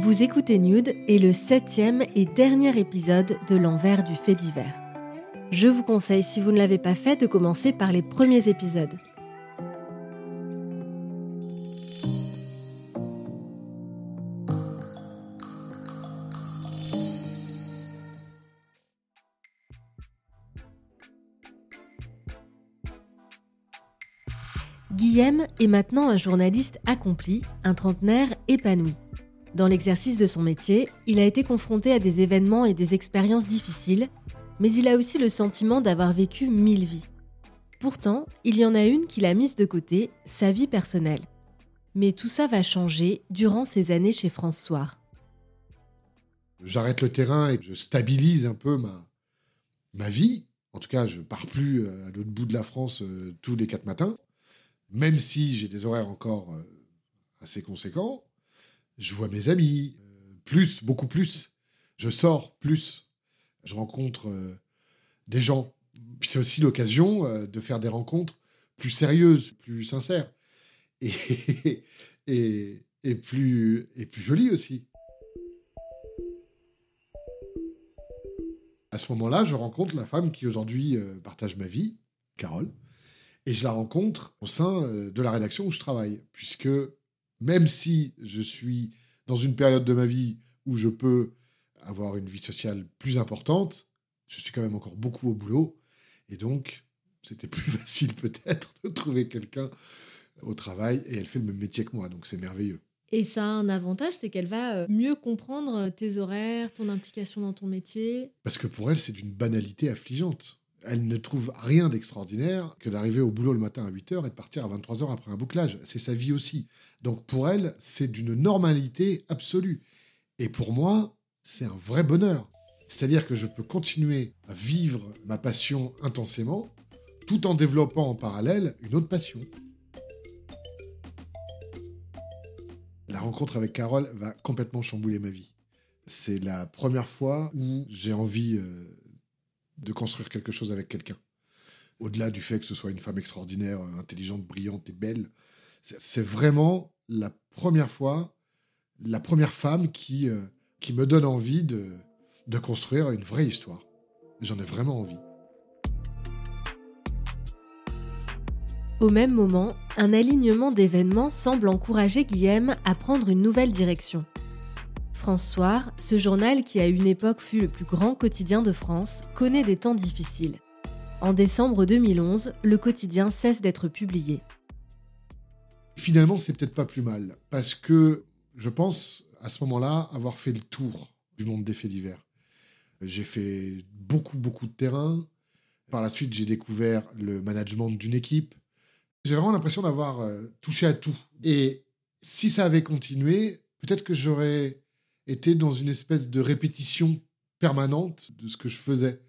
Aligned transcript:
Vous 0.00 0.22
écoutez 0.22 0.60
Nude 0.60 0.94
et 1.08 1.18
le 1.18 1.32
septième 1.32 2.04
et 2.14 2.24
dernier 2.24 2.78
épisode 2.78 3.36
de 3.48 3.56
l'envers 3.56 4.04
du 4.04 4.14
fait 4.14 4.36
divers. 4.36 4.80
Je 5.50 5.66
vous 5.66 5.82
conseille, 5.82 6.22
si 6.22 6.40
vous 6.40 6.52
ne 6.52 6.56
l'avez 6.56 6.78
pas 6.78 6.94
fait, 6.94 7.20
de 7.20 7.26
commencer 7.26 7.72
par 7.72 7.90
les 7.90 8.00
premiers 8.00 8.48
épisodes. 8.48 8.94
Guillaume 24.94 25.48
est 25.58 25.66
maintenant 25.66 26.08
un 26.08 26.16
journaliste 26.16 26.78
accompli, 26.86 27.42
un 27.64 27.74
trentenaire 27.74 28.28
épanoui. 28.46 28.94
Dans 29.58 29.66
l'exercice 29.66 30.16
de 30.16 30.28
son 30.28 30.40
métier, 30.40 30.88
il 31.08 31.18
a 31.18 31.24
été 31.24 31.42
confronté 31.42 31.90
à 31.90 31.98
des 31.98 32.20
événements 32.20 32.64
et 32.64 32.74
des 32.74 32.94
expériences 32.94 33.48
difficiles, 33.48 34.08
mais 34.60 34.72
il 34.72 34.86
a 34.86 34.94
aussi 34.94 35.18
le 35.18 35.28
sentiment 35.28 35.80
d'avoir 35.80 36.12
vécu 36.12 36.46
mille 36.46 36.84
vies. 36.84 37.08
Pourtant, 37.80 38.24
il 38.44 38.56
y 38.56 38.64
en 38.64 38.76
a 38.76 38.84
une 38.84 39.08
qu'il 39.08 39.24
a 39.24 39.34
mise 39.34 39.56
de 39.56 39.64
côté, 39.64 40.10
sa 40.24 40.52
vie 40.52 40.68
personnelle. 40.68 41.22
Mais 41.96 42.12
tout 42.12 42.28
ça 42.28 42.46
va 42.46 42.62
changer 42.62 43.22
durant 43.30 43.64
ses 43.64 43.90
années 43.90 44.12
chez 44.12 44.28
France 44.28 44.58
Soir. 44.58 45.00
J'arrête 46.62 47.00
le 47.00 47.10
terrain 47.10 47.50
et 47.50 47.58
je 47.60 47.74
stabilise 47.74 48.46
un 48.46 48.54
peu 48.54 48.76
ma, 48.76 49.08
ma 49.92 50.08
vie. 50.08 50.46
En 50.72 50.78
tout 50.78 50.88
cas, 50.88 51.08
je 51.08 51.20
pars 51.20 51.46
plus 51.46 51.84
euh, 51.84 52.06
à 52.06 52.10
l'autre 52.12 52.30
bout 52.30 52.46
de 52.46 52.54
la 52.54 52.62
France 52.62 53.02
euh, 53.02 53.34
tous 53.42 53.56
les 53.56 53.66
quatre 53.66 53.86
matins, 53.86 54.18
même 54.92 55.18
si 55.18 55.52
j'ai 55.56 55.66
des 55.66 55.84
horaires 55.84 56.08
encore 56.08 56.54
euh, 56.54 56.62
assez 57.40 57.60
conséquents 57.60 58.22
je 58.98 59.14
vois 59.14 59.28
mes 59.28 59.48
amis, 59.48 59.96
euh, 60.00 60.34
plus, 60.44 60.82
beaucoup 60.82 61.06
plus. 61.06 61.54
Je 61.96 62.10
sors 62.10 62.56
plus. 62.56 63.08
Je 63.64 63.74
rencontre 63.74 64.28
euh, 64.28 64.54
des 65.28 65.40
gens. 65.40 65.74
C'est 66.20 66.38
aussi 66.38 66.60
l'occasion 66.60 67.24
euh, 67.24 67.46
de 67.46 67.60
faire 67.60 67.80
des 67.80 67.88
rencontres 67.88 68.38
plus 68.76 68.90
sérieuses, 68.90 69.52
plus 69.52 69.84
sincères. 69.84 70.30
Et, 73.04 73.14
plus, 73.14 73.88
et 73.96 74.04
plus 74.04 74.20
jolies 74.20 74.50
aussi. 74.50 74.84
À 78.90 78.98
ce 78.98 79.10
moment-là, 79.12 79.44
je 79.44 79.54
rencontre 79.54 79.96
la 79.96 80.04
femme 80.04 80.30
qui 80.30 80.46
aujourd'hui 80.46 80.98
partage 81.22 81.56
ma 81.56 81.66
vie, 81.66 81.96
Carole. 82.36 82.70
Et 83.46 83.54
je 83.54 83.64
la 83.64 83.70
rencontre 83.70 84.34
au 84.42 84.46
sein 84.46 84.82
de 84.82 85.22
la 85.22 85.30
rédaction 85.30 85.66
où 85.66 85.70
je 85.70 85.78
travaille. 85.78 86.22
Puisque 86.32 86.68
même 87.40 87.66
si 87.66 88.14
je 88.18 88.42
suis 88.42 88.90
dans 89.26 89.36
une 89.36 89.54
période 89.54 89.84
de 89.84 89.92
ma 89.92 90.06
vie 90.06 90.38
où 90.66 90.76
je 90.76 90.88
peux 90.88 91.32
avoir 91.82 92.16
une 92.16 92.26
vie 92.26 92.42
sociale 92.42 92.86
plus 92.98 93.18
importante, 93.18 93.86
je 94.26 94.40
suis 94.40 94.52
quand 94.52 94.62
même 94.62 94.74
encore 94.74 94.96
beaucoup 94.96 95.30
au 95.30 95.34
boulot. 95.34 95.78
Et 96.28 96.36
donc, 96.36 96.84
c'était 97.22 97.46
plus 97.46 97.62
facile 97.70 98.14
peut-être 98.14 98.74
de 98.84 98.90
trouver 98.90 99.28
quelqu'un 99.28 99.70
au 100.42 100.54
travail. 100.54 101.02
Et 101.06 101.16
elle 101.16 101.26
fait 101.26 101.38
le 101.38 101.46
même 101.46 101.58
métier 101.58 101.84
que 101.84 101.96
moi, 101.96 102.08
donc 102.08 102.26
c'est 102.26 102.36
merveilleux. 102.36 102.80
Et 103.10 103.24
ça 103.24 103.42
a 103.42 103.46
un 103.46 103.70
avantage, 103.70 104.14
c'est 104.20 104.28
qu'elle 104.28 104.46
va 104.46 104.76
euh, 104.76 104.86
mieux 104.90 105.14
comprendre 105.14 105.88
tes 105.88 106.18
horaires, 106.18 106.70
ton 106.72 106.90
implication 106.90 107.40
dans 107.40 107.54
ton 107.54 107.66
métier. 107.66 108.32
Parce 108.42 108.58
que 108.58 108.66
pour 108.66 108.90
elle, 108.90 108.98
c'est 108.98 109.12
d'une 109.12 109.30
banalité 109.30 109.88
affligeante 109.88 110.57
elle 110.84 111.06
ne 111.06 111.16
trouve 111.16 111.52
rien 111.60 111.88
d'extraordinaire 111.88 112.76
que 112.78 112.88
d'arriver 112.88 113.20
au 113.20 113.30
boulot 113.30 113.52
le 113.52 113.58
matin 113.58 113.84
à 113.84 113.90
8h 113.90 114.20
et 114.26 114.30
de 114.30 114.34
partir 114.34 114.64
à 114.64 114.68
23h 114.68 115.12
après 115.12 115.30
un 115.30 115.36
bouclage. 115.36 115.78
C'est 115.84 115.98
sa 115.98 116.14
vie 116.14 116.32
aussi. 116.32 116.68
Donc 117.02 117.24
pour 117.26 117.48
elle, 117.48 117.74
c'est 117.78 118.08
d'une 118.08 118.34
normalité 118.34 119.24
absolue. 119.28 119.82
Et 120.38 120.48
pour 120.48 120.72
moi, 120.72 121.16
c'est 121.42 121.64
un 121.64 121.78
vrai 121.84 122.02
bonheur. 122.02 122.48
C'est-à-dire 122.88 123.26
que 123.26 123.34
je 123.34 123.46
peux 123.46 123.62
continuer 123.62 124.34
à 124.48 124.54
vivre 124.54 125.12
ma 125.26 125.38
passion 125.38 125.92
intensément 126.02 126.68
tout 127.26 127.46
en 127.46 127.54
développant 127.54 128.08
en 128.08 128.14
parallèle 128.14 128.74
une 128.80 128.94
autre 128.94 129.08
passion. 129.08 129.38
La 133.08 133.20
rencontre 133.20 133.58
avec 133.58 133.74
Carole 133.74 134.10
va 134.14 134.30
complètement 134.42 134.80
chambouler 134.80 135.18
ma 135.18 135.28
vie. 135.28 135.52
C'est 136.06 136.38
la 136.42 136.64
première 136.64 137.06
fois 137.06 137.52
où 137.54 137.84
j'ai 137.90 138.14
envie 138.14 138.56
euh, 138.56 138.84
de 139.78 139.92
construire 139.92 140.28
quelque 140.28 140.52
chose 140.52 140.72
avec 140.72 140.88
quelqu'un. 140.88 141.16
Au-delà 141.98 142.30
du 142.30 142.40
fait 142.40 142.60
que 142.60 142.66
ce 142.66 142.74
soit 142.74 142.90
une 142.90 143.00
femme 143.00 143.18
extraordinaire, 143.18 143.80
intelligente, 143.98 144.44
brillante 144.44 144.88
et 144.88 144.92
belle, 144.92 145.30
c'est 145.82 146.24
vraiment 146.24 146.92
la 147.08 147.30
première 147.50 147.90
fois, 147.90 148.36
la 149.04 149.20
première 149.20 149.54
femme 149.54 149.90
qui, 149.90 150.28
euh, 150.28 150.42
qui 150.80 150.92
me 150.92 151.06
donne 151.06 151.24
envie 151.24 151.62
de, 151.62 151.96
de 152.46 152.58
construire 152.58 153.10
une 153.10 153.22
vraie 153.22 153.46
histoire. 153.46 153.80
J'en 154.40 154.58
ai 154.58 154.62
vraiment 154.62 155.00
envie. 155.00 155.18
Au 159.00 159.10
même 159.10 159.32
moment, 159.32 159.76
un 159.96 160.12
alignement 160.12 160.72
d'événements 160.72 161.30
semble 161.30 161.68
encourager 161.68 162.24
Guillaume 162.24 162.74
à 162.84 162.94
prendre 162.96 163.28
une 163.28 163.42
nouvelle 163.42 163.70
direction. 163.70 164.24
Soir, 165.36 165.92
ce 165.98 166.16
journal 166.16 166.64
qui 166.64 166.80
à 166.80 166.86
une 166.86 167.06
époque 167.06 167.40
fut 167.40 167.60
le 167.60 167.68
plus 167.68 167.84
grand 167.84 168.14
quotidien 168.14 168.62
de 168.62 168.72
France, 168.72 169.22
connaît 169.34 169.62
des 169.62 169.76
temps 169.76 169.94
difficiles. 169.94 170.58
En 171.20 171.34
décembre 171.34 171.84
2011, 171.84 172.54
le 172.62 172.78
quotidien 172.78 173.28
cesse 173.28 173.60
d'être 173.60 173.88
publié. 173.88 174.40
Finalement, 175.96 176.38
c'est 176.38 176.56
peut-être 176.56 176.74
pas 176.74 176.86
plus 176.86 177.02
mal, 177.02 177.36
parce 177.50 177.74
que 177.74 178.24
je 178.56 178.70
pense 178.70 179.26
à 179.40 179.48
ce 179.48 179.62
moment-là 179.64 180.08
avoir 180.12 180.38
fait 180.38 180.52
le 180.52 180.60
tour 180.60 181.12
du 181.36 181.44
monde 181.44 181.64
des 181.64 181.74
faits 181.74 181.90
divers. 181.90 182.24
J'ai 183.02 183.24
fait 183.24 183.74
beaucoup, 183.92 184.38
beaucoup 184.38 184.66
de 184.66 184.72
terrain. 184.72 185.26
Par 185.90 186.00
la 186.00 186.08
suite, 186.08 186.32
j'ai 186.32 186.46
découvert 186.46 187.02
le 187.18 187.42
management 187.42 187.90
d'une 187.90 188.14
équipe. 188.14 188.54
J'ai 189.24 189.34
vraiment 189.34 189.52
l'impression 189.52 189.82
d'avoir 189.82 190.20
euh, 190.20 190.46
touché 190.60 190.86
à 190.86 190.94
tout. 190.94 191.16
Et 191.42 191.84
si 192.22 192.48
ça 192.50 192.64
avait 192.64 192.82
continué, 192.82 193.60
peut-être 193.82 194.04
que 194.04 194.14
j'aurais 194.14 194.80
était 195.28 195.54
dans 195.54 195.70
une 195.70 195.88
espèce 195.88 196.28
de 196.28 196.40
répétition 196.40 197.20
permanente 197.58 198.32
de 198.40 198.48
ce 198.48 198.56
que 198.56 198.68
je 198.68 198.76
faisais. 198.76 199.20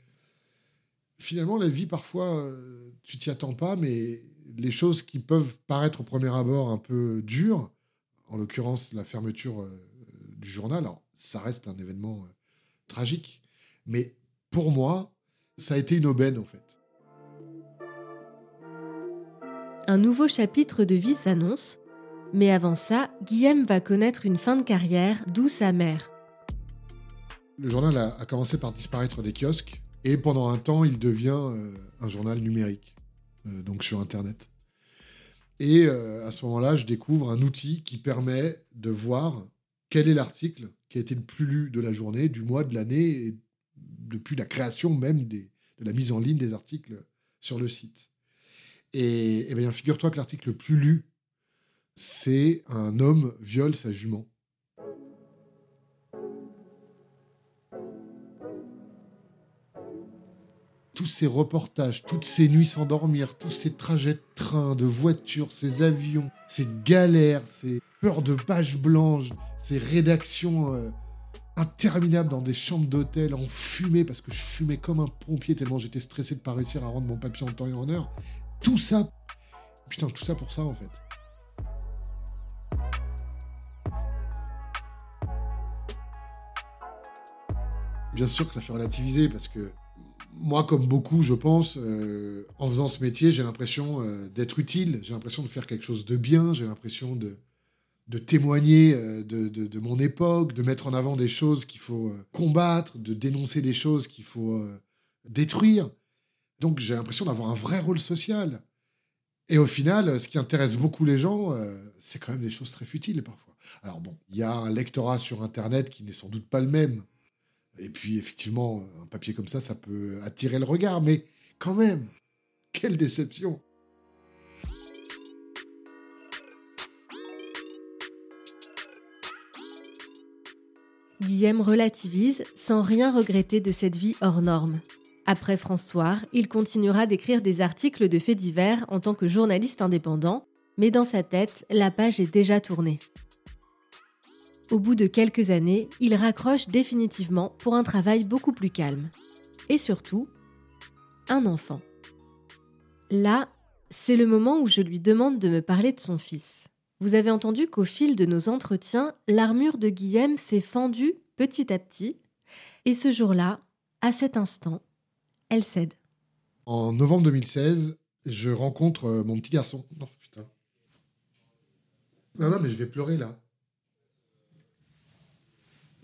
Finalement, 1.20 1.58
la 1.58 1.68
vie, 1.68 1.86
parfois, 1.86 2.38
euh, 2.40 2.92
tu 3.04 3.18
t'y 3.18 3.30
attends 3.30 3.54
pas, 3.54 3.76
mais 3.76 4.24
les 4.58 4.72
choses 4.72 5.02
qui 5.02 5.20
peuvent 5.20 5.58
paraître 5.68 6.02
au 6.02 6.04
premier 6.04 6.34
abord 6.34 6.70
un 6.70 6.78
peu 6.78 7.22
dures, 7.22 7.72
en 8.28 8.38
l'occurrence 8.38 8.94
la 8.94 9.04
fermeture 9.04 9.62
euh, 9.62 9.70
du 10.38 10.50
journal, 10.50 10.80
alors, 10.80 11.04
ça 11.14 11.42
reste 11.42 11.68
un 11.68 11.78
événement 11.78 12.24
euh, 12.24 12.34
tragique, 12.88 13.42
mais 13.86 14.16
pour 14.50 14.72
moi, 14.72 15.14
ça 15.58 15.74
a 15.74 15.78
été 15.78 15.98
une 15.98 16.06
aubaine 16.06 16.38
en 16.38 16.46
fait. 16.46 16.64
Un 19.88 19.98
nouveau 19.98 20.28
chapitre 20.28 20.86
de 20.86 20.96
vie 20.96 21.16
s'annonce 21.16 21.80
mais 22.34 22.52
avant 22.52 22.76
ça, 22.76 23.12
Guillaume 23.24 23.66
va 23.66 23.80
connaître 23.80 24.26
une 24.26 24.38
fin 24.38 24.56
de 24.56 24.64
carrière, 24.64 25.24
d'où 25.28 25.50
sa 25.50 25.72
mère. 25.72 26.10
Le 27.58 27.70
journal 27.70 27.98
a, 27.98 28.26
commencé 28.26 28.58
par 28.58 28.72
disparaître 28.72 29.22
des 29.22 29.34
kiosques 29.34 29.82
et 30.04 30.18
pendant 30.18 30.50
un 30.50 30.58
temps, 30.58 30.84
il 30.84 30.98
devient 30.98 31.36
euh, 31.36 31.74
un 32.00 32.08
journal 32.08 32.40
numérique, 32.40 32.96
euh, 33.48 33.62
donc 33.62 33.84
sur 33.84 34.00
Internet. 34.00 34.50
Et 35.60 35.86
euh, 35.86 36.26
à 36.26 36.32
ce 36.32 36.46
moment-là, 36.46 36.76
je 36.78 36.86
découvre 36.86 37.32
un 37.32 37.42
outil 37.42 37.84
qui 37.84 37.98
permet 37.98 38.64
de 38.76 38.90
voir 38.90 39.46
quel 39.90 40.08
est 40.08 40.14
l'article 40.14 40.70
qui 40.88 41.00
a 41.00 41.02
été 41.02 41.16
le 41.16 41.22
plus 41.22 41.46
lu 41.46 41.70
de 41.70 41.82
la 41.82 41.92
journée, 41.92 42.30
du 42.30 42.44
mois, 42.44 42.64
de 42.64 42.74
l'année, 42.74 43.10
et 43.10 43.38
depuis 43.76 44.36
la 44.36 44.46
création 44.46 44.94
même 44.94 45.28
de 45.28 45.48
la 45.80 45.94
mise 45.94 46.12
en 46.12 46.20
ligne 46.20 46.38
des 46.38 46.54
articles 46.54 47.04
sur 47.42 47.60
le 47.60 47.68
site. 47.68 48.10
Et, 48.94 49.40
et 49.40 49.48
eh 49.50 49.56
bien, 49.56 49.72
figure-toi 49.72 50.12
que 50.12 50.18
l'article 50.18 50.50
le 50.50 50.56
plus 50.56 50.78
lu 50.78 51.09
c'est 52.02 52.64
un 52.70 52.98
homme 53.02 53.34
viole 53.42 53.76
sa 53.76 53.92
jument. 53.92 54.26
Tout 60.94 61.06
ces 61.06 61.28
reportages, 61.28 62.04
toutes 62.04 62.24
ces 62.24 62.48
nuits 62.48 62.66
sans 62.66 62.86
dormir, 62.86 63.38
tous 63.38 63.52
ces 63.52 63.74
trajets 63.74 64.14
de 64.14 64.24
train, 64.34 64.76
de 64.76 64.86
voiture, 64.86 65.52
ces 65.52 65.82
avions, 65.82 66.32
ces 66.48 66.66
galères, 66.86 67.42
ces 67.46 67.82
peurs 68.00 68.22
de 68.22 68.36
pages 68.36 68.78
blanches, 68.78 69.32
ces 69.60 69.78
rédactions 69.78 70.74
euh, 70.74 70.90
interminables 71.58 72.30
dans 72.30 72.42
des 72.42 72.54
chambres 72.54 72.88
d'hôtel 72.88 73.34
en 73.36 73.46
fumée 73.46 74.06
parce 74.06 74.22
que 74.22 74.32
je 74.32 74.40
fumais 74.40 74.78
comme 74.78 75.02
un 75.02 75.10
pompier 75.28 75.54
tellement 75.54 75.80
j'étais 75.80 76.00
stressé 76.00 76.36
de 76.36 76.40
pas 76.40 76.54
réussir 76.54 76.82
à 76.86 76.88
rendre 76.88 77.08
mon 77.08 77.18
papier 77.18 77.46
en 77.46 77.52
temps 77.52 77.68
et 77.68 77.74
en 77.74 77.90
heure. 77.90 78.10
Tout 78.62 78.78
ça, 78.78 79.12
putain, 79.90 80.08
tout 80.08 80.24
ça 80.24 80.34
pour 80.34 80.54
ça 80.54 80.62
en 80.62 80.74
fait. 80.74 80.88
Bien 88.20 88.28
sûr 88.28 88.50
que 88.50 88.54
ça 88.54 88.60
fait 88.60 88.74
relativiser 88.74 89.30
parce 89.30 89.48
que 89.48 89.72
moi, 90.34 90.66
comme 90.66 90.86
beaucoup, 90.86 91.24
je 91.24 91.34
pense, 91.34 91.78
euh, 91.78 92.46
en 92.58 92.68
faisant 92.68 92.90
ce 92.90 93.02
métier, 93.02 93.32
j'ai 93.32 93.44
l'impression 93.44 94.02
euh, 94.02 94.28
d'être 94.28 94.60
utile, 94.60 95.00
j'ai 95.04 95.14
l'impression 95.14 95.42
de 95.42 95.48
faire 95.48 95.66
quelque 95.66 95.86
chose 95.86 96.04
de 96.04 96.18
bien, 96.18 96.52
j'ai 96.52 96.66
l'impression 96.66 97.16
de, 97.16 97.38
de 98.10 98.18
témoigner 98.18 98.94
euh, 98.94 99.24
de, 99.24 99.48
de, 99.48 99.80
mon 99.80 99.98
époque, 100.00 100.52
de 100.52 100.62
mettre 100.64 100.88
en 100.88 100.94
avant 100.94 101.16
des 101.16 101.30
choses 101.30 101.64
qu'il 101.64 101.80
faut 101.80 102.14
combattre, 102.34 102.98
de 102.98 103.14
dénoncer 103.14 103.62
des 103.62 103.72
choses 103.72 104.10
qu'il 104.10 104.26
faut 104.26 104.68
détruire. 105.24 105.90
Donc 106.60 106.82
j'ai 106.82 106.96
l'impression 106.96 107.24
d'avoir 107.24 107.50
un 107.50 107.56
vrai 107.56 107.80
rôle 107.80 108.00
social. 108.00 108.62
Et 109.48 109.58
au 109.58 109.66
final, 109.66 110.20
ce 110.20 110.28
qui 110.28 110.38
intéresse 110.38 110.76
beaucoup 110.76 111.06
les 111.06 111.18
gens, 111.18 111.58
c'est 112.00 112.20
quand 112.20 112.34
même 112.34 112.42
des 112.42 112.52
choses 112.52 112.72
très 112.72 112.84
futiles 112.84 113.24
parfois. 113.24 113.56
Alors 113.82 114.02
bon, 114.02 114.18
il 114.28 114.36
y 114.36 114.44
a 114.44 114.54
un 114.54 114.70
lectorat 114.70 115.20
sur 115.20 115.42
Internet 115.42 115.90
qui 115.90 116.04
n'est 116.04 116.12
sans 116.12 116.28
doute 116.28 116.50
pas 116.50 116.60
le 116.60 116.68
même 116.68 117.06
et 117.80 117.90
puis, 117.90 118.18
effectivement, 118.18 118.84
un 119.02 119.06
papier 119.06 119.34
comme 119.34 119.48
ça, 119.48 119.60
ça 119.60 119.74
peut 119.74 120.20
attirer 120.24 120.60
le 120.60 120.66
regard, 120.66 121.02
mais 121.02 121.26
quand 121.58 121.74
même, 121.74 122.08
quelle 122.74 122.98
déception 122.98 123.62
Guillaume 131.22 131.62
relativise 131.62 132.44
sans 132.56 132.82
rien 132.82 133.16
regretter 133.16 133.62
de 133.62 133.72
cette 133.72 133.96
vie 133.96 134.16
hors 134.22 134.42
norme. 134.42 134.80
Après 135.26 135.58
François, 135.58 136.18
il 136.34 136.48
continuera 136.48 137.06
d'écrire 137.06 137.42
des 137.42 137.62
articles 137.62 138.10
de 138.10 138.20
faits 138.20 138.38
divers 138.38 138.86
en 138.88 139.00
tant 139.00 139.14
que 139.14 139.28
journaliste 139.28 139.82
indépendant, 139.82 140.46
mais 140.78 140.92
dans 140.92 141.04
sa 141.04 141.24
tête, 141.24 141.66
la 141.70 141.92
page 141.92 142.20
est 142.20 142.34
déjà 142.34 142.60
tournée. 142.60 143.00
Au 144.72 144.78
bout 144.78 144.94
de 144.94 145.08
quelques 145.08 145.50
années, 145.50 145.90
il 146.00 146.14
raccroche 146.14 146.68
définitivement 146.70 147.56
pour 147.58 147.74
un 147.74 147.82
travail 147.82 148.24
beaucoup 148.24 148.54
plus 148.54 148.70
calme. 148.70 149.10
Et 149.68 149.80
surtout, 149.80 150.28
un 151.28 151.48
enfant. 151.48 151.82
Là, 153.10 153.50
c'est 153.90 154.16
le 154.16 154.28
moment 154.28 154.60
où 154.60 154.68
je 154.68 154.82
lui 154.82 155.00
demande 155.00 155.40
de 155.40 155.50
me 155.50 155.62
parler 155.64 155.92
de 155.92 156.00
son 156.00 156.20
fils. 156.20 156.68
Vous 157.00 157.16
avez 157.16 157.32
entendu 157.32 157.68
qu'au 157.68 157.84
fil 157.84 158.16
de 158.16 158.26
nos 158.26 158.48
entretiens, 158.48 159.16
l'armure 159.28 159.80
de 159.80 159.90
Guillaume 159.90 160.38
s'est 160.38 160.62
fendue 160.62 161.16
petit 161.36 161.74
à 161.74 161.80
petit, 161.80 162.18
et 162.86 162.94
ce 162.94 163.12
jour-là, 163.12 163.62
à 164.02 164.12
cet 164.12 164.38
instant, 164.38 164.82
elle 165.50 165.64
cède. 165.64 165.94
En 166.68 166.94
novembre 166.94 167.24
2016, 167.24 167.98
je 168.26 168.50
rencontre 168.52 169.06
euh, 169.06 169.24
mon 169.24 169.40
petit 169.40 169.50
garçon. 169.50 169.86
Non, 170.00 170.08
putain. 170.20 170.46
Non, 172.38 172.50
non, 172.52 172.60
mais 172.62 172.70
je 172.70 172.76
vais 172.76 172.86
pleurer 172.86 173.18
là. 173.18 173.40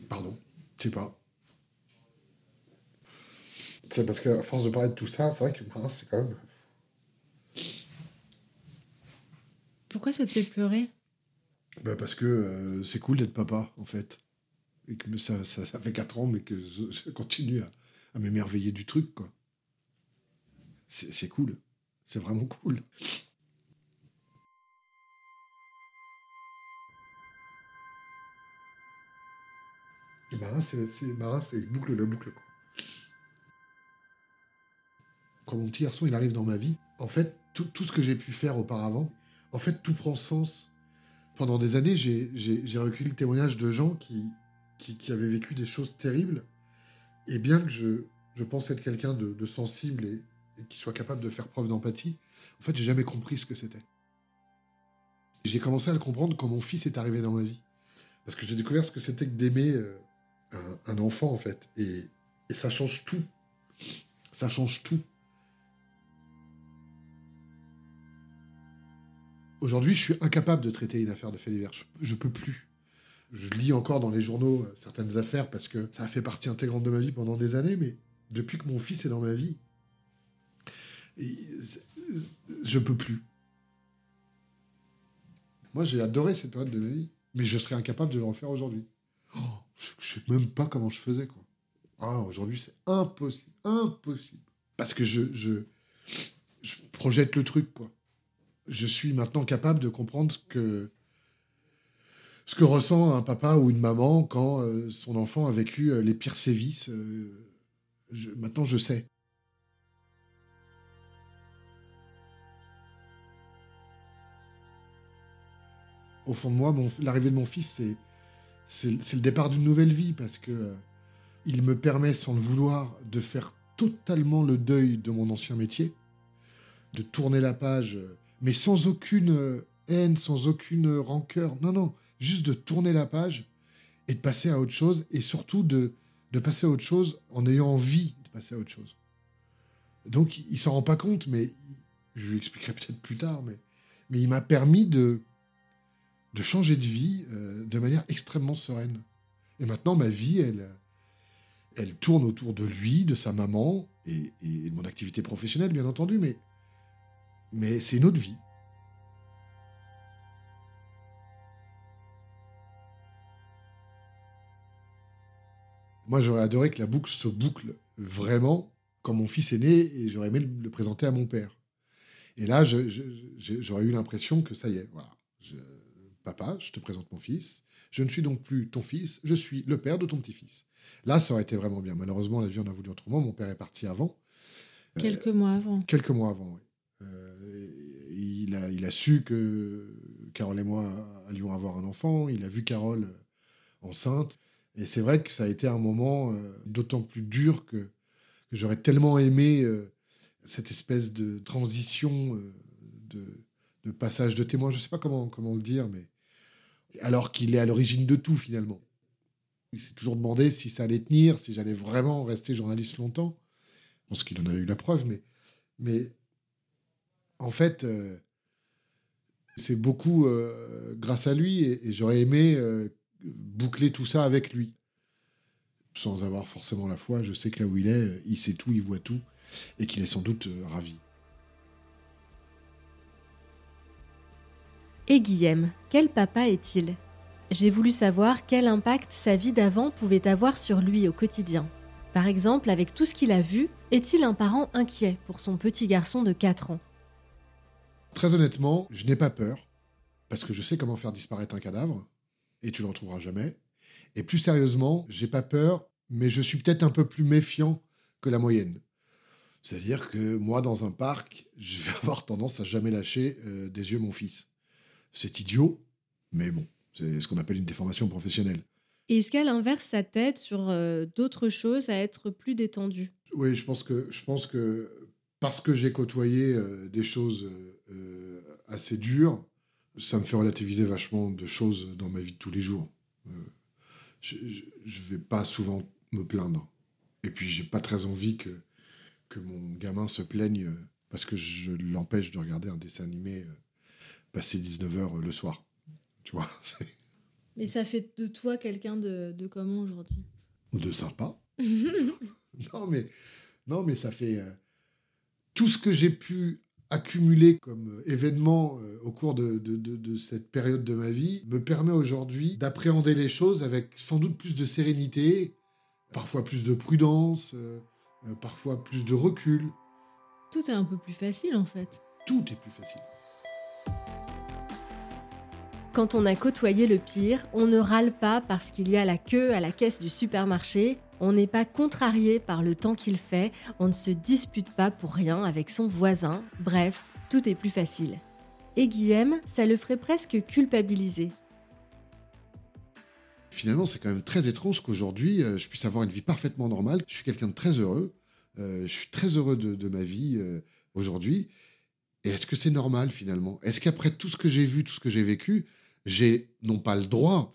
Pardon, 0.09 0.39
je 0.77 0.83
sais 0.83 0.91
pas. 0.91 1.19
C'est 3.89 4.05
parce 4.05 4.19
qu'à 4.19 4.41
force 4.43 4.63
de 4.63 4.69
parler 4.69 4.89
de 4.89 4.93
tout 4.93 5.07
ça, 5.07 5.31
c'est 5.31 5.39
vrai 5.39 5.53
que 5.53 5.63
c'est 5.89 6.09
quand 6.09 6.23
même. 6.23 6.35
Pourquoi 9.89 10.11
ça 10.11 10.25
te 10.25 10.31
fait 10.31 10.43
pleurer? 10.43 10.89
Bah 11.83 11.95
Parce 11.95 12.15
que 12.15 12.25
euh, 12.25 12.83
c'est 12.83 12.99
cool 12.99 13.17
d'être 13.17 13.33
papa, 13.33 13.71
en 13.77 13.85
fait. 13.85 14.19
Et 14.87 14.95
que 14.95 15.17
ça, 15.17 15.43
ça, 15.43 15.79
fait 15.79 15.93
4 15.93 16.19
ans, 16.19 16.27
mais 16.27 16.41
que 16.41 16.55
je, 16.59 17.09
continue 17.11 17.61
à, 17.61 17.71
à 18.13 18.19
m'émerveiller 18.19 18.71
du 18.71 18.85
truc, 18.85 19.13
quoi. 19.15 19.31
C'est 20.89 21.27
cool. 21.27 21.57
C'est 22.05 22.19
vraiment 22.19 22.45
cool. 22.45 22.83
Marin, 30.31 31.41
c'est 31.41 31.71
boucle 31.71 31.95
la 31.95 32.05
boucle. 32.05 32.31
Quoi. 32.31 32.41
Quand 35.45 35.57
mon 35.57 35.67
petit 35.67 35.83
garçon 35.83 36.07
il 36.07 36.15
arrive 36.15 36.31
dans 36.31 36.43
ma 36.43 36.57
vie, 36.57 36.77
en 36.99 37.07
fait, 37.07 37.37
tout, 37.53 37.65
tout 37.65 37.83
ce 37.83 37.91
que 37.91 38.01
j'ai 38.01 38.15
pu 38.15 38.31
faire 38.31 38.57
auparavant, 38.57 39.11
en 39.51 39.59
fait, 39.59 39.81
tout 39.83 39.93
prend 39.93 40.15
sens. 40.15 40.71
Pendant 41.35 41.57
des 41.57 41.75
années, 41.75 41.95
j'ai 41.95 42.77
recueilli 42.77 43.09
le 43.09 43.15
témoignage 43.15 43.57
de 43.57 43.69
gens 43.69 43.95
qui, 43.95 44.23
qui, 44.77 45.11
avaient 45.11 45.27
vécu 45.27 45.53
des 45.53 45.65
choses 45.65 45.97
terribles. 45.97 46.45
Et 47.27 47.39
bien 47.39 47.59
que 47.59 47.69
je, 47.69 48.05
je 48.35 48.43
pense 48.43 48.69
être 48.71 48.81
quelqu'un 48.81 49.13
de, 49.13 49.45
sensible 49.45 50.05
et, 50.05 50.21
et 50.57 50.65
qui 50.69 50.77
soit 50.77 50.93
capable 50.93 51.21
de 51.21 51.29
faire 51.29 51.47
preuve 51.47 51.67
d'empathie, 51.67 52.17
en 52.59 52.63
fait, 52.63 52.75
j'ai 52.75 52.83
jamais 52.83 53.03
compris 53.03 53.37
ce 53.37 53.45
que 53.45 53.55
c'était. 53.55 53.83
J'ai 55.43 55.59
commencé 55.59 55.89
à 55.89 55.93
le 55.93 55.99
comprendre 55.99 56.35
quand 56.35 56.47
mon 56.47 56.61
fils 56.61 56.85
est 56.85 56.97
arrivé 56.97 57.21
dans 57.21 57.31
ma 57.31 57.43
vie. 57.43 57.59
Parce 58.23 58.35
que 58.35 58.45
j'ai 58.45 58.55
découvert 58.55 58.83
ce 58.83 58.91
que 58.91 58.99
c'était 58.99 59.25
que 59.25 59.31
d'aimer 59.31 59.71
euh, 59.71 59.95
un, 60.85 60.97
enfant, 60.97 61.31
en 61.31 61.37
fait. 61.37 61.69
Et, 61.77 62.03
ça 62.51 62.69
change 62.69 63.05
tout. 63.05 63.23
Ça 64.31 64.49
change 64.49 64.83
tout. 64.83 64.99
Aujourd'hui, 69.61 69.95
je 69.95 70.03
suis 70.03 70.13
incapable 70.21 70.61
de 70.61 70.69
traiter 70.69 71.01
une 71.01 71.09
affaire 71.09 71.31
de 71.31 71.37
fait 71.37 71.49
divers. 71.49 71.71
Je, 71.99 72.15
peux 72.15 72.29
plus. 72.29 72.67
Je 73.31 73.49
lis 73.49 73.73
encore 73.73 73.99
dans 73.99 74.11
les 74.11 74.21
journaux 74.21 74.63
euh, 74.63 74.73
certaines 74.75 75.17
affaires 75.17 75.49
parce 75.49 75.67
que 75.67 75.89
ça 75.91 76.05
fait 76.05 76.21
partie 76.21 76.49
intégrante 76.49 76.83
de 76.83 76.91
ma 76.91 76.99
vie 76.99 77.11
pendant 77.11 77.35
des 77.35 77.55
années, 77.55 77.75
mais 77.75 77.97
depuis 78.31 78.57
que 78.59 78.67
mon 78.67 78.77
fils 78.77 79.05
est 79.05 79.09
dans 79.09 79.21
ma 79.21 79.33
vie, 79.33 79.57
je 81.17 82.79
peux 82.79 82.95
plus. 82.95 83.23
Moi, 85.73 85.83
j'ai 85.83 86.01
adoré 86.01 86.33
cette 86.33 86.51
période 86.51 86.69
de 86.69 86.79
ma 86.79 86.89
vie, 86.89 87.09
mais 87.33 87.45
je 87.45 87.57
serais 87.57 87.75
incapable 87.75 88.13
de 88.13 88.19
le 88.19 88.25
refaire 88.25 88.49
aujourd'hui. 88.49 88.87
Oh 89.35 89.64
je 89.99 90.13
sais 90.13 90.21
même 90.27 90.47
pas 90.47 90.65
comment 90.67 90.89
je 90.89 90.99
faisais, 90.99 91.27
quoi. 91.27 91.43
Ah, 91.99 92.19
aujourd'hui, 92.19 92.59
c'est 92.59 92.75
impossible. 92.85 93.51
Impossible. 93.63 94.41
Parce 94.77 94.93
que 94.93 95.05
je, 95.05 95.33
je, 95.33 95.63
je, 96.61 96.75
projette 96.91 97.35
le 97.35 97.43
truc, 97.43 97.73
quoi. 97.73 97.89
Je 98.67 98.87
suis 98.87 99.13
maintenant 99.13 99.45
capable 99.45 99.79
de 99.79 99.89
comprendre 99.89 100.31
ce 100.31 100.39
que, 100.49 100.89
ce 102.45 102.55
que 102.55 102.63
ressent 102.63 103.15
un 103.15 103.21
papa 103.21 103.55
ou 103.55 103.69
une 103.69 103.79
maman 103.79 104.23
quand 104.23 104.61
euh, 104.61 104.89
son 104.89 105.15
enfant 105.15 105.47
a 105.47 105.51
vécu 105.51 105.91
euh, 105.91 106.01
les 106.01 106.13
pires 106.13 106.35
sévices. 106.35 106.89
Euh, 106.89 107.31
maintenant, 108.35 108.65
je 108.65 108.77
sais. 108.77 109.07
Au 116.25 116.33
fond 116.33 116.49
de 116.49 116.55
moi, 116.55 116.75
l'arrivée 116.99 117.29
de 117.29 117.35
mon 117.35 117.45
fils, 117.45 117.73
c'est 117.77 117.95
c'est 118.67 119.13
le 119.13 119.21
départ 119.21 119.49
d'une 119.49 119.63
nouvelle 119.63 119.93
vie 119.93 120.13
parce 120.13 120.37
que 120.37 120.51
euh, 120.51 120.73
il 121.45 121.61
me 121.61 121.77
permet, 121.77 122.13
sans 122.13 122.33
le 122.33 122.39
vouloir, 122.39 122.97
de 123.11 123.19
faire 123.19 123.53
totalement 123.77 124.43
le 124.43 124.57
deuil 124.57 124.97
de 124.97 125.11
mon 125.11 125.29
ancien 125.29 125.55
métier, 125.55 125.93
de 126.93 127.03
tourner 127.03 127.39
la 127.39 127.53
page, 127.53 127.95
euh, 127.95 128.17
mais 128.41 128.53
sans 128.53 128.87
aucune 128.87 129.31
euh, 129.31 129.67
haine, 129.87 130.17
sans 130.17 130.47
aucune 130.47 130.97
rancœur. 130.97 131.57
Non, 131.61 131.71
non, 131.71 131.93
juste 132.19 132.45
de 132.45 132.53
tourner 132.53 132.93
la 132.93 133.05
page 133.05 133.49
et 134.07 134.13
de 134.13 134.19
passer 134.19 134.49
à 134.49 134.59
autre 134.59 134.71
chose, 134.71 135.05
et 135.11 135.21
surtout 135.21 135.63
de, 135.63 135.93
de 136.31 136.39
passer 136.39 136.67
à 136.67 136.69
autre 136.69 136.83
chose 136.83 137.19
en 137.29 137.45
ayant 137.45 137.67
envie 137.67 138.15
de 138.23 138.29
passer 138.29 138.55
à 138.55 138.57
autre 138.57 138.71
chose. 138.71 138.95
Donc, 140.05 140.37
il 140.37 140.59
s'en 140.59 140.73
rend 140.73 140.83
pas 140.83 140.95
compte, 140.95 141.27
mais 141.27 141.53
je 142.15 142.29
lui 142.29 142.37
expliquerai 142.37 142.73
peut-être 142.73 142.99
plus 142.99 143.17
tard, 143.17 143.43
mais, 143.43 143.57
mais 144.09 144.19
il 144.19 144.27
m'a 144.27 144.41
permis 144.41 144.85
de, 144.85 145.21
de 146.35 146.43
changer 146.43 146.75
de 146.75 146.83
vie 146.83 147.25
euh, 147.31 147.65
de 147.65 147.79
manière 147.79 148.03
extrêmement 148.09 148.55
sereine. 148.55 149.01
Et 149.59 149.65
maintenant, 149.65 149.95
ma 149.95 150.09
vie, 150.09 150.41
elle, 150.41 150.69
elle 151.77 151.95
tourne 151.95 152.25
autour 152.25 152.53
de 152.53 152.65
lui, 152.65 153.05
de 153.05 153.15
sa 153.15 153.31
maman 153.31 153.87
et, 154.05 154.33
de 154.43 154.75
mon 154.75 154.83
activité 154.83 155.21
professionnelle, 155.21 155.71
bien 155.71 155.85
entendu, 155.85 156.17
mais, 156.19 156.37
mais 157.53 157.79
c'est 157.79 157.95
une 157.97 158.05
autre 158.05 158.19
vie. 158.19 158.35
Moi, 166.07 166.19
j'aurais 166.19 166.41
adoré 166.41 166.69
que 166.69 166.79
la 166.79 166.85
boucle 166.85 167.09
se 167.09 167.29
boucle 167.29 167.77
vraiment 167.97 168.73
quand 169.03 169.13
mon 169.13 169.27
fils 169.27 169.53
est 169.53 169.57
né 169.57 169.73
et 169.73 170.09
j'aurais 170.09 170.27
aimé 170.27 170.39
le 170.39 170.69
présenter 170.69 171.05
à 171.05 171.11
mon 171.11 171.25
père. 171.25 171.57
Et 172.35 172.45
là, 172.45 172.65
j'aurais 172.65 173.83
eu 173.83 173.91
l'impression 173.91 174.41
que 174.41 174.53
ça 174.53 174.67
y 174.67 174.77
est, 174.77 174.89
voilà. 174.91 175.15
Papa, 176.25 176.57
je 176.59 176.71
te 176.71 176.79
présente 176.79 177.09
mon 177.11 177.19
fils. 177.19 177.63
Je 177.91 178.03
ne 178.03 178.09
suis 178.09 178.21
donc 178.21 178.41
plus 178.43 178.67
ton 178.67 178.81
fils, 178.81 179.21
je 179.23 179.33
suis 179.33 179.63
le 179.67 179.77
père 179.77 179.97
de 179.97 180.05
ton 180.05 180.17
petit-fils. 180.17 180.65
Là, 181.05 181.19
ça 181.19 181.33
aurait 181.33 181.43
été 181.43 181.55
vraiment 181.55 181.81
bien. 181.81 181.95
Malheureusement, 181.95 182.41
la 182.41 182.47
vie 182.47 182.59
en 182.59 182.67
a 182.67 182.73
voulu 182.73 182.89
autrement. 182.89 183.21
Mon 183.21 183.31
père 183.31 183.47
est 183.47 183.55
parti 183.55 183.87
avant. 183.87 184.17
Quelques 184.99 185.27
mois 185.27 185.51
avant. 185.51 185.81
Quelques 185.81 186.09
mois 186.09 186.29
avant, 186.29 186.59
oui. 187.01 187.07
il, 188.11 188.55
a, 188.55 188.69
il 188.69 188.83
a 188.85 188.91
su 188.91 189.23
que 189.23 189.95
Carole 190.33 190.59
et 190.59 190.63
moi 190.63 190.91
allions 191.29 191.53
avoir 191.53 191.77
un 191.77 191.85
enfant. 191.85 192.27
Il 192.27 192.43
a 192.43 192.49
vu 192.49 192.63
Carole 192.63 193.07
enceinte. 193.81 194.39
Et 194.75 194.85
c'est 194.85 195.01
vrai 195.01 195.23
que 195.23 195.31
ça 195.31 195.45
a 195.45 195.47
été 195.47 195.67
un 195.67 195.77
moment 195.77 196.33
d'autant 196.65 197.01
plus 197.01 197.21
dur 197.21 197.65
que, 197.65 197.77
que 197.77 198.55
j'aurais 198.57 198.81
tellement 198.81 199.17
aimé 199.19 199.65
cette 200.43 200.69
espèce 200.71 201.13
de 201.13 201.39
transition, 201.39 202.35
de, 203.09 203.25
de, 203.85 203.91
passage 203.91 204.35
de 204.35 204.43
témoin. 204.43 204.71
Je 204.71 204.77
ne 204.77 204.81
sais 204.81 204.89
pas 204.89 204.97
comment, 204.97 205.27
comment 205.27 205.53
le 205.55 205.61
dire, 205.61 205.87
mais 205.87 206.05
alors 207.01 207.31
qu'il 207.31 207.55
est 207.55 207.59
à 207.59 207.65
l'origine 207.65 208.05
de 208.05 208.15
tout 208.15 208.35
finalement. 208.35 208.81
Il 209.73 209.81
s'est 209.81 209.93
toujours 209.93 210.15
demandé 210.15 210.51
si 210.51 210.69
ça 210.69 210.83
allait 210.83 210.99
tenir, 210.99 211.37
si 211.39 211.53
j'allais 211.53 211.73
vraiment 211.73 212.23
rester 212.23 212.55
journaliste 212.55 212.97
longtemps. 212.97 213.37
Je 214.03 214.09
pense 214.09 214.23
qu'il 214.23 214.39
en 214.39 214.45
a 214.45 214.53
eu 214.53 214.65
la 214.65 214.75
preuve, 214.75 215.05
mais, 215.79 216.11
en 217.39 217.51
fait, 217.51 217.83
euh, 217.83 218.17
c'est 219.57 219.75
beaucoup 219.75 220.27
euh, 220.27 220.95
grâce 220.97 221.27
à 221.27 221.33
lui 221.33 221.63
et, 221.63 221.91
j'aurais 221.91 222.21
aimé 222.21 222.55
euh, 222.55 222.87
boucler 223.21 223.91
tout 223.91 224.05
ça 224.05 224.23
avec 224.23 224.53
lui. 224.53 224.73
Sans 225.93 226.23
avoir 226.23 226.47
forcément 226.47 226.87
la 226.87 226.97
foi, 226.97 227.23
je 227.23 227.33
sais 227.33 227.51
que 227.51 227.63
là 227.63 227.67
où 227.67 227.77
il 227.77 227.87
est, 227.87 228.21
il 228.25 228.37
sait 228.37 228.53
tout, 228.53 228.71
il 228.71 228.81
voit 228.81 228.99
tout 228.99 229.19
et 229.79 229.85
qu'il 229.85 230.03
est 230.03 230.07
sans 230.07 230.21
doute 230.21 230.47
ravi. 230.65 230.97
Et 235.07 235.21
Guillaume, 235.21 235.69
quel 235.91 236.09
papa 236.09 236.47
est-il? 236.49 236.95
J'ai 237.51 237.69
voulu 237.69 237.91
savoir 237.91 238.47
quel 238.47 238.65
impact 238.67 239.11
sa 239.11 239.35
vie 239.35 239.51
d'avant 239.51 239.91
pouvait 239.91 240.27
avoir 240.27 240.57
sur 240.57 240.81
lui 240.81 241.07
au 241.07 241.13
quotidien. 241.13 241.69
Par 242.11 242.25
exemple, 242.25 242.71
avec 242.71 242.95
tout 242.95 243.05
ce 243.05 243.13
qu'il 243.13 243.31
a 243.31 243.39
vu, 243.39 243.69
est-il 243.91 244.23
un 244.23 244.33
parent 244.33 244.71
inquiet 244.73 245.19
pour 245.27 245.39
son 245.39 245.57
petit 245.57 245.85
garçon 245.85 246.23
de 246.23 246.33
4 246.33 246.71
ans? 246.71 246.79
Très 248.15 248.33
honnêtement, 248.33 248.87
je 248.89 249.05
n'ai 249.05 249.15
pas 249.15 249.29
peur, 249.29 249.67
parce 250.27 250.43
que 250.43 250.53
je 250.53 250.63
sais 250.63 250.75
comment 250.75 250.95
faire 250.95 251.11
disparaître 251.11 251.53
un 251.53 251.59
cadavre, 251.59 252.07
et 252.63 252.71
tu 252.71 252.81
le 252.81 252.87
retrouveras 252.87 253.19
jamais. 253.19 253.59
Et 254.15 254.23
plus 254.23 254.39
sérieusement, 254.39 255.05
j'ai 255.07 255.27
pas 255.27 255.43
peur, 255.43 255.85
mais 256.09 256.31
je 256.31 256.41
suis 256.41 256.57
peut-être 256.57 256.81
un 256.81 256.89
peu 256.89 257.07
plus 257.07 257.23
méfiant 257.23 257.83
que 258.21 258.31
la 258.31 258.39
moyenne. 258.39 258.81
C'est-à-dire 259.61 260.09
que 260.09 260.35
moi, 260.37 260.61
dans 260.61 260.83
un 260.83 260.91
parc, 260.91 261.45
je 261.59 261.77
vais 261.77 261.95
avoir 262.01 262.25
tendance 262.25 262.59
à 262.59 262.63
jamais 262.63 262.89
lâcher 262.89 263.37
euh, 263.45 263.69
des 263.69 263.91
yeux 263.91 263.99
mon 263.99 264.11
fils. 264.11 264.47
C'est 265.15 265.39
idiot, 265.39 265.81
mais 266.33 266.51
bon, 266.51 266.67
c'est 266.93 267.21
ce 267.21 267.27
qu'on 267.27 267.37
appelle 267.37 267.57
une 267.57 267.65
déformation 267.65 268.07
professionnelle. 268.09 268.59
Et 269.07 269.19
est-ce 269.19 269.31
qu'elle 269.31 269.47
inverse 269.47 269.85
sa 269.85 270.03
tête 270.03 270.37
sur 270.37 270.69
euh, 270.69 271.05
d'autres 271.15 271.47
choses 271.47 271.89
à 271.89 271.95
être 271.95 272.29
plus 272.29 272.53
détendue 272.53 273.13
Oui, 273.33 273.55
je 273.55 273.63
pense 273.63 273.81
que, 273.81 274.07
je 274.11 274.23
pense 274.25 274.45
que 274.45 274.91
parce 275.39 275.61
que 275.61 275.73
j'ai 275.73 275.93
côtoyé 275.93 276.53
euh, 276.53 276.89
des 276.89 277.03
choses 277.03 277.49
euh, 277.91 278.41
assez 278.67 278.97
dures, 278.97 279.41
ça 279.97 280.19
me 280.19 280.25
fait 280.25 280.35
relativiser 280.35 280.83
vachement 280.83 281.29
de 281.29 281.45
choses 281.45 281.95
dans 281.97 282.09
ma 282.09 282.19
vie 282.19 282.33
de 282.33 282.37
tous 282.37 282.51
les 282.51 282.61
jours. 282.61 282.89
je 284.21 284.35
ne 284.35 285.09
vais 285.09 285.17
pas 285.17 285.45
souvent 285.45 285.81
me 286.11 286.23
plaindre. 286.23 286.67
Et 287.23 287.29
puis, 287.29 287.47
j'ai 287.47 287.63
pas 287.63 287.79
très 287.79 288.03
envie 288.03 288.35
que, 288.35 288.49
que 289.29 289.39
mon 289.39 289.75
gamin 289.75 290.09
se 290.09 290.23
plaigne 290.23 290.73
parce 291.09 291.23
que 291.23 291.37
je 291.37 291.71
l'empêche 291.71 292.31
de 292.31 292.39
regarder 292.39 292.67
un 292.67 292.75
dessin 292.75 293.05
animé 293.05 293.45
passer 294.35 294.59
19h 294.59 295.21
le 295.21 295.31
soir. 295.31 295.63
Tu 296.25 296.35
vois 296.35 296.47
Mais 297.55 297.67
ça 297.67 297.85
fait 297.85 298.13
de 298.17 298.27
toi 298.27 298.57
quelqu'un 298.57 298.97
de, 298.97 299.31
de, 299.31 299.47
comment 299.47 299.79
aujourd'hui? 299.79 300.25
De 300.73 300.91
sympa. 300.91 301.39
non, 302.73 302.87
mais, 302.87 303.07
non, 303.65 303.81
mais 303.81 303.95
ça 303.95 304.11
fait. 304.11 304.37
Euh, 304.37 304.51
tout 305.53 305.69
ce 305.69 305.77
que 305.77 305.93
j'ai 305.93 306.09
pu 306.09 306.65
accumuler 306.89 307.59
comme 307.59 307.87
euh, 307.87 308.11
événement 308.11 308.77
euh, 308.81 308.99
au 309.03 309.13
cours 309.13 309.35
de, 309.35 309.57
de, 309.57 309.77
de, 309.77 310.17
cette 310.17 310.51
période 310.51 310.83
de 310.83 310.93
ma 310.93 311.11
vie 311.11 311.45
me 311.47 311.63
permet 311.63 311.93
aujourd'hui 311.93 312.57
d'appréhender 312.57 313.15
les 313.15 313.29
choses 313.29 313.63
avec 313.63 313.93
sans 313.95 314.19
doute 314.19 314.37
plus 314.37 314.53
de 314.53 314.65
sérénité, 314.65 315.55
parfois 316.11 316.43
plus 316.43 316.63
de 316.63 316.73
prudence, 316.73 317.55
parfois 318.41 318.83
plus 318.83 319.05
de 319.05 319.13
recul. 319.13 319.71
Tout 320.51 320.69
est 320.69 320.73
un 320.73 320.83
peu 320.83 320.97
plus 320.97 321.13
facile 321.13 321.55
en 321.55 321.65
fait. 321.65 322.01
Tout 322.27 322.43
est 322.51 322.55
plus 322.55 322.71
facile. 322.71 323.01
Quand 325.95 326.13
on 326.13 326.25
a 326.25 326.35
côtoyé 326.35 326.87
le 326.87 326.97
pire, 326.97 327.47
on 327.53 327.67
ne 327.67 327.77
râle 327.77 328.11
pas 328.11 328.41
parce 328.41 328.69
qu'il 328.69 328.89
y 328.89 328.97
a 328.97 329.05
la 329.05 329.17
queue 329.17 329.53
à 329.53 329.61
la 329.61 329.71
caisse 329.71 329.97
du 329.97 330.09
supermarché, 330.09 330.97
on 331.21 331.31
n'est 331.31 331.47
pas 331.47 331.63
contrarié 331.63 332.37
par 332.41 332.63
le 332.63 332.75
temps 332.75 332.95
qu'il 332.95 333.17
fait, 333.17 333.53
on 333.79 333.87
ne 333.87 333.93
se 333.93 334.11
dispute 334.11 334.69
pas 334.71 334.91
pour 334.91 335.13
rien 335.13 335.45
avec 335.45 335.69
son 335.69 335.87
voisin, 335.87 336.43
bref, 336.59 337.05
tout 337.29 337.47
est 337.47 337.55
plus 337.55 337.69
facile. 337.69 338.19
Et 338.75 338.89
Guillaume, 338.89 339.39
ça 339.45 339.65
le 339.65 339.77
ferait 339.77 339.95
presque 339.95 340.43
culpabiliser. 340.45 341.29
Finalement, 343.49 343.85
c'est 343.85 343.99
quand 343.99 344.09
même 344.09 344.21
très 344.21 344.49
étrange 344.49 344.81
qu'aujourd'hui, 344.81 345.43
euh, 345.43 345.57
je 345.57 345.69
puisse 345.69 345.85
avoir 345.85 346.03
une 346.03 346.09
vie 346.09 346.21
parfaitement 346.21 346.67
normale. 346.67 347.03
Je 347.07 347.13
suis 347.13 347.23
quelqu'un 347.23 347.47
de 347.47 347.53
très 347.53 347.71
heureux. 347.71 348.13
Euh, 348.59 348.85
je 348.85 348.91
suis 348.91 349.07
très 349.11 349.29
heureux 349.29 349.55
de, 349.55 349.87
ma 349.87 350.03
vie 350.03 350.35
euh, 350.35 350.59
aujourd'hui. 350.93 351.47
Et 352.25 352.31
est-ce 352.31 352.45
que 352.45 352.57
c'est 352.57 352.69
normal 352.69 353.11
finalement? 353.11 353.61
Est-ce 353.63 353.79
qu'après 353.79 354.11
tout 354.11 354.27
ce 354.27 354.35
que 354.35 354.49
j'ai 354.49 354.65
vu, 354.65 354.83
tout 354.83 354.91
ce 354.91 354.99
que 354.99 355.09
j'ai 355.09 355.23
vécu, 355.23 355.65
j'ai 356.05 356.49
non 356.63 356.79
pas 356.79 356.95
le 356.95 357.05
droit, 357.05 357.53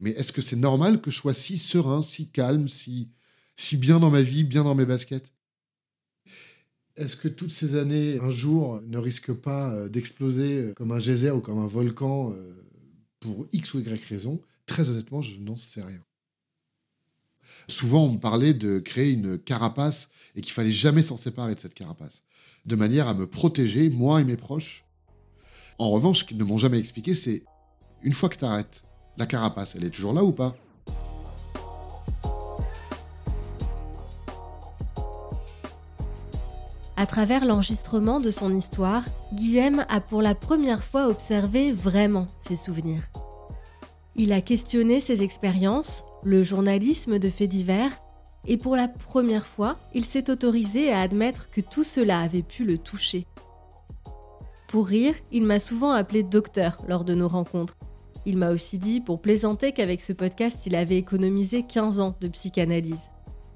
mais 0.00 0.10
est-ce 0.10 0.32
que 0.32 0.42
c'est 0.42 0.56
normal 0.56 1.00
que 1.00 1.10
je 1.10 1.16
sois 1.16 1.34
si 1.34 1.56
serein, 1.58 2.02
si 2.02 2.28
calme, 2.28 2.68
si, 2.68 3.08
si 3.56 3.76
bien 3.76 4.00
dans 4.00 4.10
ma 4.10 4.22
vie, 4.22 4.44
bien 4.44 4.64
dans 4.64 4.74
mes 4.74 4.86
baskets? 4.86 5.32
Est-ce 6.96 7.16
que 7.16 7.28
toutes 7.28 7.52
ces 7.52 7.76
années, 7.76 8.18
un 8.20 8.30
jour, 8.30 8.80
ne 8.86 8.96
risquent 8.98 9.34
pas 9.34 9.70
euh, 9.74 9.88
d'exploser 9.88 10.58
euh, 10.58 10.72
comme 10.74 10.92
un 10.92 10.98
geyser 10.98 11.30
ou 11.30 11.40
comme 11.40 11.58
un 11.58 11.66
volcan 11.66 12.32
euh, 12.32 12.54
pour 13.20 13.46
X 13.52 13.74
ou 13.74 13.80
Y 13.80 14.02
raison? 14.06 14.40
Très 14.64 14.88
honnêtement, 14.88 15.20
je 15.20 15.38
n'en 15.38 15.58
sais 15.58 15.82
rien. 15.82 16.02
Souvent, 17.68 18.06
on 18.06 18.12
me 18.12 18.18
parlait 18.18 18.54
de 18.54 18.78
créer 18.78 19.12
une 19.12 19.38
carapace 19.38 20.08
et 20.34 20.40
qu'il 20.40 20.52
fallait 20.52 20.72
jamais 20.72 21.02
s'en 21.02 21.18
séparer 21.18 21.54
de 21.54 21.60
cette 21.60 21.74
carapace, 21.74 22.22
de 22.64 22.76
manière 22.76 23.08
à 23.08 23.14
me 23.14 23.26
protéger, 23.26 23.90
moi 23.90 24.20
et 24.20 24.24
mes 24.24 24.36
proches. 24.36 24.84
En 25.78 25.90
revanche, 25.90 26.20
ce 26.20 26.24
qu'ils 26.24 26.38
ne 26.38 26.44
m'ont 26.44 26.58
jamais 26.58 26.78
expliqué, 26.78 27.14
c'est 27.14 27.42
une 28.06 28.12
fois 28.12 28.28
que 28.28 28.36
tu 28.36 28.44
arrêtes, 28.44 28.84
la 29.16 29.26
carapace, 29.26 29.74
elle 29.74 29.84
est 29.84 29.90
toujours 29.90 30.12
là 30.12 30.22
ou 30.22 30.30
pas? 30.30 30.54
À 36.96 37.04
travers 37.04 37.44
l'enregistrement 37.44 38.20
de 38.20 38.30
son 38.30 38.54
histoire, 38.54 39.02
Guillaume 39.34 39.84
a 39.88 40.00
pour 40.00 40.22
la 40.22 40.36
première 40.36 40.84
fois 40.84 41.08
observé 41.08 41.72
vraiment 41.72 42.28
ses 42.38 42.54
souvenirs. 42.54 43.02
Il 44.14 44.32
a 44.32 44.40
questionné 44.40 45.00
ses 45.00 45.24
expériences, 45.24 46.04
le 46.22 46.44
journalisme 46.44 47.18
de 47.18 47.28
faits 47.28 47.50
divers, 47.50 48.00
et 48.46 48.56
pour 48.56 48.76
la 48.76 48.86
première 48.86 49.46
fois, 49.46 49.78
il 49.94 50.04
s'est 50.04 50.30
autorisé 50.30 50.92
à 50.92 51.00
admettre 51.00 51.50
que 51.50 51.60
tout 51.60 51.84
cela 51.84 52.20
avait 52.20 52.44
pu 52.44 52.64
le 52.64 52.78
toucher. 52.78 53.26
Pour 54.68 54.86
rire, 54.86 55.14
il 55.32 55.44
m'a 55.44 55.58
souvent 55.58 55.90
appelé 55.90 56.22
docteur 56.22 56.80
lors 56.86 57.04
de 57.04 57.16
nos 57.16 57.28
rencontres. 57.28 57.76
Il 58.28 58.38
m'a 58.38 58.50
aussi 58.50 58.78
dit, 58.78 59.00
pour 59.00 59.22
plaisanter, 59.22 59.70
qu'avec 59.70 60.00
ce 60.00 60.12
podcast, 60.12 60.66
il 60.66 60.74
avait 60.74 60.98
économisé 60.98 61.62
15 61.62 62.00
ans 62.00 62.16
de 62.20 62.26
psychanalyse. 62.26 63.12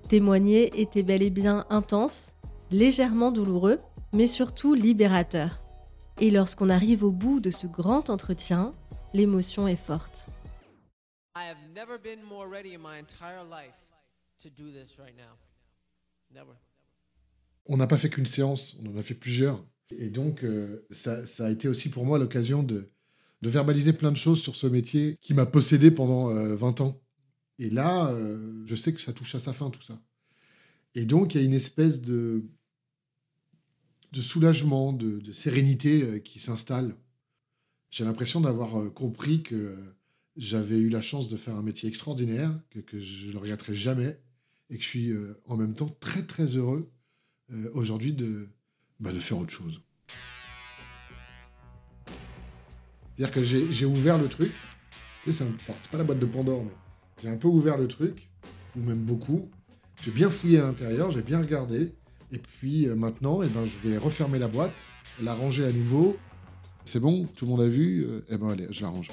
Témoigner 0.09 0.81
était 0.81 1.03
bel 1.03 1.23
et 1.23 1.31
bien 1.31 1.67
intense, 1.71 2.35
légèrement 2.71 3.33
douloureux, 3.33 3.81
mais 4.13 4.29
surtout 4.29 4.75
libérateur. 4.75 5.61
Et 6.21 6.31
lorsqu'on 6.31 6.69
arrive 6.69 7.03
au 7.03 7.11
bout 7.11 7.41
de 7.41 7.51
ce 7.51 7.67
grand 7.67 8.11
entretien, 8.11 8.73
l'émotion 9.13 9.67
est 9.67 9.75
forte. 9.75 10.29
On 17.67 17.77
n'a 17.77 17.89
pas 17.89 17.99
fait 17.99 18.09
qu'une 18.09 18.27
séance, 18.27 18.77
on 18.81 18.95
en 18.95 18.97
a 18.97 19.03
fait 19.03 19.15
plusieurs. 19.15 19.65
Et 19.91 20.11
donc, 20.11 20.45
euh, 20.45 20.87
ça, 20.91 21.25
a 21.41 21.51
été 21.51 21.67
aussi 21.67 21.89
pour 21.89 22.05
moi 22.05 22.19
l'occasion 22.19 22.63
de, 22.63 22.89
verbaliser 23.49 23.93
plein 23.93 24.13
de 24.13 24.17
choses 24.17 24.41
sur 24.41 24.57
ce 24.57 24.67
métier 24.67 25.17
qui 25.21 25.35
m'a 25.35 25.47
possédé 25.47 25.91
pendant 25.91 26.27
20 26.27 26.81
euh, 26.81 26.85
ans. 26.85 27.01
Et 27.59 27.71
là, 27.71 28.11
euh, 28.11 28.63
je 28.67 28.75
sais 28.75 28.93
que 28.93 29.01
ça 29.01 29.13
touche 29.13 29.35
à 29.35 29.41
sa 29.41 29.53
fin, 29.53 29.71
tout 29.71 29.83
ça. 29.83 30.01
Et 30.95 31.05
donc, 31.05 31.35
il 31.35 31.41
y 31.41 31.41
a 31.43 31.47
une 31.47 31.55
espèce 31.55 32.03
de, 32.03 32.45
de 34.13 34.21
soulagement, 34.21 34.93
de, 34.93 35.33
sérénité 35.33 36.23
qui 36.23 36.39
s'installe. 36.39 36.97
J'ai 37.91 38.05
l'impression 38.05 38.41
d'avoir 38.41 38.93
compris 38.93 39.43
que 39.43 39.77
j'avais 40.37 40.79
eu 40.79 40.89
la 40.89 41.03
chance 41.03 41.29
de 41.29 41.37
faire 41.37 41.57
un 41.57 41.63
métier 41.63 41.89
extraordinaire, 41.89 42.53
que, 42.71 43.01
je 43.01 43.27
ne 43.27 43.33
le 43.33 43.39
regretterai 43.39 43.75
jamais, 43.75 44.21
et 44.69 44.77
que 44.79 44.83
je 44.83 44.89
suis 44.89 45.13
en 45.45 45.57
même 45.57 45.75
temps 45.75 45.97
très, 46.01 46.25
très 46.25 46.57
heureux 46.57 46.91
aujourd'hui 47.73 48.13
de, 48.13 48.49
bah, 48.99 49.13
de 49.13 49.21
faire 49.21 49.39
autre 49.39 49.53
chose. 49.53 49.81
C'est-à-dire 53.21 53.35
que 53.35 53.71
j'ai 53.71 53.85
ouvert 53.85 54.17
le 54.17 54.29
truc. 54.29 54.51
C'est 55.29 55.45
pas 55.93 55.99
la 55.99 56.05
boîte 56.05 56.21
de 56.21 56.25
Pandore, 56.25 56.65
mais 56.65 56.71
j'ai 57.23 57.29
un 57.29 57.37
peu 57.37 57.49
ouvert 57.49 57.77
le 57.77 57.87
truc, 57.87 58.31
ou 58.75 58.81
même 58.81 58.97
beaucoup. 58.97 59.51
J'ai 60.01 60.11
bien 60.11 60.31
fouillé 60.31 60.59
à 60.59 60.63
l'intérieur, 60.63 61.11
j'ai 61.11 61.21
bien 61.21 61.39
regardé. 61.39 61.93
Et 62.33 62.39
puis 62.39 62.89
euh, 62.89 62.95
maintenant, 62.95 63.43
eh 63.43 63.49
ben, 63.49 63.67
je 63.67 63.87
vais 63.87 63.99
refermer 63.99 64.39
la 64.39 64.49
boîte, 64.49 64.87
la 65.23 65.35
ranger 65.35 65.67
à 65.67 65.71
nouveau. 65.71 66.17
C'est 66.87 66.99
bon, 66.99 67.29
tout 67.37 67.45
le 67.45 67.51
monde 67.51 67.61
a 67.61 67.69
vu? 67.69 68.07
euh, 68.09 68.25
eh 68.31 68.39
ben 68.39 68.53
allez, 68.53 68.69
je 68.71 68.81
la 68.81 68.89
range. 68.89 69.11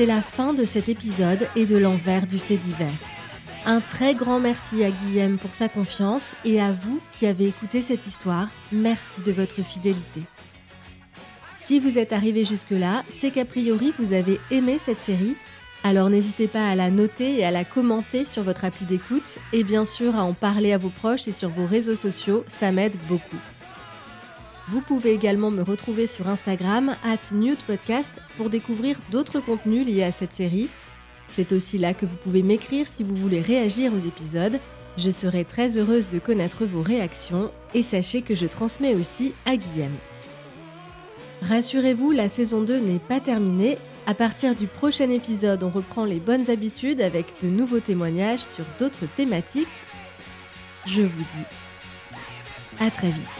C'est 0.00 0.06
la 0.06 0.22
fin 0.22 0.54
de 0.54 0.64
cet 0.64 0.88
épisode 0.88 1.46
et 1.56 1.66
de 1.66 1.76
l'envers 1.76 2.26
du 2.26 2.38
fait 2.38 2.56
divers. 2.56 2.88
Un 3.66 3.82
très 3.82 4.14
grand 4.14 4.40
merci 4.40 4.82
à 4.82 4.90
Guillaume 4.90 5.36
pour 5.36 5.52
sa 5.52 5.68
confiance 5.68 6.34
et 6.42 6.58
à 6.58 6.72
vous 6.72 7.02
qui 7.12 7.26
avez 7.26 7.48
écouté 7.48 7.82
cette 7.82 8.06
histoire, 8.06 8.48
merci 8.72 9.20
de 9.20 9.30
votre 9.30 9.62
fidélité. 9.62 10.22
Si 11.58 11.78
vous 11.78 11.98
êtes 11.98 12.14
arrivé 12.14 12.46
jusque-là, 12.46 13.02
c'est 13.18 13.30
qu'a 13.30 13.44
priori 13.44 13.92
vous 13.98 14.14
avez 14.14 14.40
aimé 14.50 14.78
cette 14.82 15.02
série, 15.02 15.36
alors 15.84 16.08
n'hésitez 16.08 16.48
pas 16.48 16.66
à 16.66 16.74
la 16.74 16.90
noter 16.90 17.38
et 17.38 17.44
à 17.44 17.50
la 17.50 17.64
commenter 17.64 18.24
sur 18.24 18.42
votre 18.42 18.64
appli 18.64 18.86
d'écoute 18.86 19.36
et 19.52 19.64
bien 19.64 19.84
sûr 19.84 20.16
à 20.16 20.22
en 20.22 20.32
parler 20.32 20.72
à 20.72 20.78
vos 20.78 20.88
proches 20.88 21.28
et 21.28 21.32
sur 21.32 21.50
vos 21.50 21.66
réseaux 21.66 21.94
sociaux, 21.94 22.42
ça 22.48 22.72
m'aide 22.72 22.96
beaucoup. 23.06 23.36
Vous 24.70 24.80
pouvez 24.80 25.12
également 25.12 25.50
me 25.50 25.62
retrouver 25.62 26.06
sur 26.06 26.28
Instagram, 26.28 26.94
at 27.02 27.16
Podcast, 27.66 28.10
pour 28.36 28.50
découvrir 28.50 29.00
d'autres 29.10 29.40
contenus 29.40 29.84
liés 29.84 30.04
à 30.04 30.12
cette 30.12 30.32
série. 30.32 30.68
C'est 31.26 31.52
aussi 31.52 31.76
là 31.76 31.92
que 31.92 32.06
vous 32.06 32.14
pouvez 32.14 32.44
m'écrire 32.44 32.86
si 32.86 33.02
vous 33.02 33.16
voulez 33.16 33.40
réagir 33.40 33.92
aux 33.92 34.06
épisodes. 34.06 34.60
Je 34.96 35.10
serai 35.10 35.44
très 35.44 35.76
heureuse 35.76 36.08
de 36.08 36.20
connaître 36.20 36.64
vos 36.66 36.82
réactions 36.82 37.50
et 37.74 37.82
sachez 37.82 38.22
que 38.22 38.36
je 38.36 38.46
transmets 38.46 38.94
aussi 38.94 39.32
à 39.44 39.56
Guillaume. 39.56 39.96
Rassurez-vous, 41.42 42.12
la 42.12 42.28
saison 42.28 42.62
2 42.62 42.78
n'est 42.78 43.00
pas 43.00 43.18
terminée. 43.18 43.76
À 44.06 44.14
partir 44.14 44.54
du 44.54 44.68
prochain 44.68 45.10
épisode, 45.10 45.64
on 45.64 45.70
reprend 45.70 46.04
les 46.04 46.20
bonnes 46.20 46.48
habitudes 46.48 47.00
avec 47.00 47.26
de 47.42 47.48
nouveaux 47.48 47.80
témoignages 47.80 48.40
sur 48.40 48.64
d'autres 48.78 49.06
thématiques. 49.16 49.66
Je 50.86 51.02
vous 51.02 51.08
dis 51.18 52.84
à 52.84 52.88
très 52.90 53.08
vite. 53.08 53.39